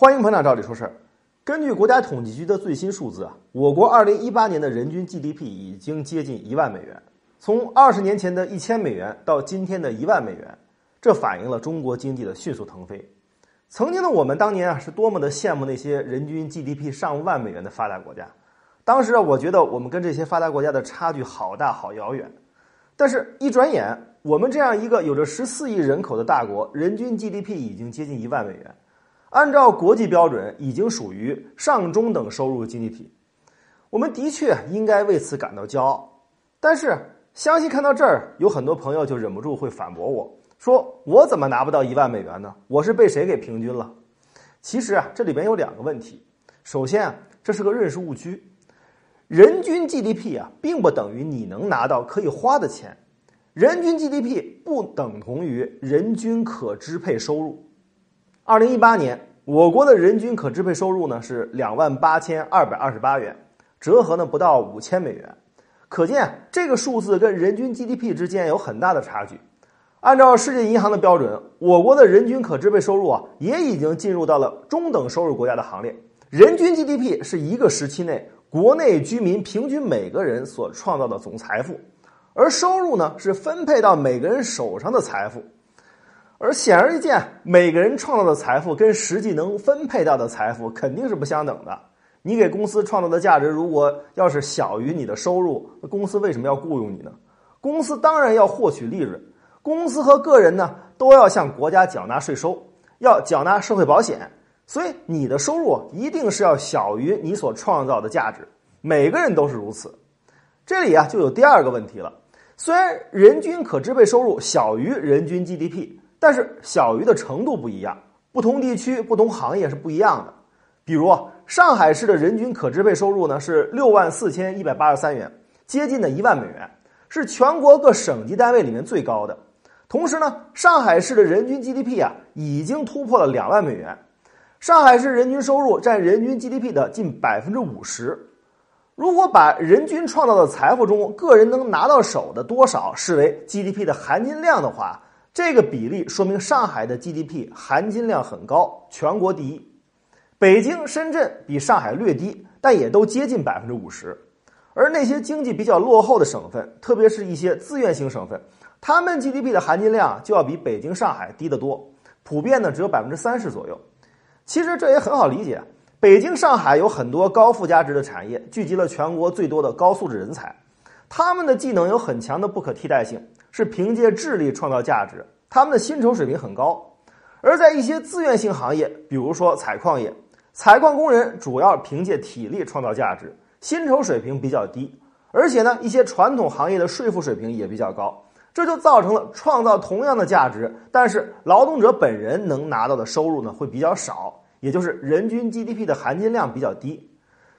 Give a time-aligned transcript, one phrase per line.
[0.00, 0.92] 欢迎捧场，照理说事儿。
[1.42, 7.02] 根据国家统计局的最新数字啊，我国二零一八年的人均 GDP 已经接近一万美元。
[7.40, 10.56] 从二十年前的一千美元到今天的一万美元，
[11.02, 13.04] 这反映了中国经济的迅速腾飞。
[13.70, 18.24] 曾经的我们当年啊，是多么的羡慕那些人均 GDP 上万美元的发达国家。
[18.84, 22.32] 当时啊，我觉得我们跟这些发达国家的差距好大好遥远。
[22.96, 28.72] 但是，一转眼，我们这样一个有着十四亿人口的大国，人均 GDP 已经接近一万美元。
[29.30, 33.12] 按照国际标准，已经属于上中等收入经济体，
[33.90, 36.22] 我们的确应该为此感到骄傲。
[36.60, 36.96] 但是，
[37.34, 42.54] 相信看到这儿，有很多朋友就忍不住会反驳我说：“我怎么拿不到一万美元呢？
[42.66, 43.92] 我是被谁给平均了？”
[44.60, 46.24] 其实啊，这里边有两个问题。
[46.64, 48.42] 首先啊，这是个认识误区，
[49.28, 52.96] 人均 GDP 啊，并不等于你能拿到可以花的钱，
[53.52, 57.62] 人均 GDP 不等同于人均可支配收入。
[58.50, 63.36] 二零一八年，我国的人均可支配收入呢是两万八千二百二十八元，
[63.78, 65.36] 折合呢不到五千美元。
[65.90, 69.38] 可见这个数字跟人均 GDP 之间有很大的差距。
[70.00, 75.94] 按照世界银行的标准，我国的人均可支配收入啊也已经进入到了中等收入国家的行列。
[76.30, 81.78] 人均 GDP 是一个时期内国内居民平均每个人所创造的总财富，
[82.32, 85.44] 而收入呢是分配到每个人手上的财富。
[86.40, 91.76] 而显而易见，每个人创造的财富跟实际能分配到的财富肯定是不相等的。
[92.22, 97.10] 你给公司创造的价值，如果要是小于你的收入，那公司为什么要雇佣你呢？
[97.60, 99.20] 公司当然要获取利润。
[99.62, 102.56] 公司和个人呢，都要向国家缴纳税收，
[102.98, 104.30] 要缴纳社会保险。
[104.64, 108.46] 所以你的收入一定是要小于你所创造的价值。
[108.80, 109.92] 每个人都是如此。
[110.64, 112.12] 这里啊，就有第二个问题了。
[112.56, 115.98] 虽然人均可支配收入小于人均 GDP。
[116.18, 117.96] 但是小于的程度不一样，
[118.32, 120.34] 不同地区、不同行业是不一样的。
[120.84, 121.14] 比如
[121.46, 125.30] 上海市的人均可支配收入呢是六万四千一百八十三元，
[125.66, 126.68] 接近的一万美元，
[127.08, 129.38] 是全国各省级单位里面最高的。
[129.88, 133.96] 同时呢，上海市的人均 GDP 啊已经突破了两万美元，
[134.60, 138.18] 上海市人均收入占人均 GDP 的近百分之五十。
[138.94, 145.00] 如果把人均创造的财富中个人能拿到手的多少视为 GDP 的含金量的话，
[145.38, 149.72] 这个比例说明上海的 GDP 含金量很高，全国第一。
[150.36, 154.20] 北京、深圳比上海略低，但也都接近百分之五十。
[154.74, 158.42] 而那些经济比较落后的省份，特别是一些资源型省份，
[158.80, 161.88] 他们 GDP 的含金量就要比北京、上海低得多，
[162.24, 163.80] 普遍呢只有百分之三十左右。
[164.44, 165.62] 其实这也很好理解，
[166.00, 170.52] 北京、上海有很多高附加值的产业，聚集了全国最多的高素质人才，
[171.08, 173.24] 他们的技能有很强的不可替代性。
[173.50, 176.80] 是凭借智力创造价值，他们的薪酬水平很高；
[177.40, 180.12] 而在一些自愿性行业，比如说采矿业，
[180.52, 184.92] 采矿工人主要凭借体力创造价值，薪酬水平比较低。
[185.30, 197.08] 而且呢，一些传统行业的税负水平也比较高，这就造成了创造同样的价值，但是劳动者本人能拿到的收入呢会比较少，也就是人均 GDP 的含金量比较低。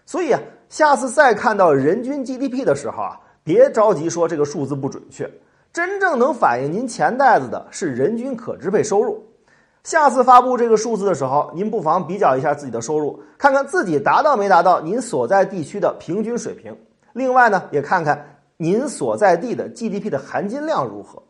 [0.06, 5.30] 所以啊，下次再看到人均 GDP 的时候啊，别着急说这个数字不准确。
[5.72, 9.24] 真正能反映您钱袋子的是人均可支配收入。
[9.84, 16.76] 下次发布这个数字的时候，您不妨比较一下自己的收入，看看自己达到没达到您所在地区的平均水平。
[17.14, 21.22] 另外呢，也看看您所在地的 GDP 的含金量如何。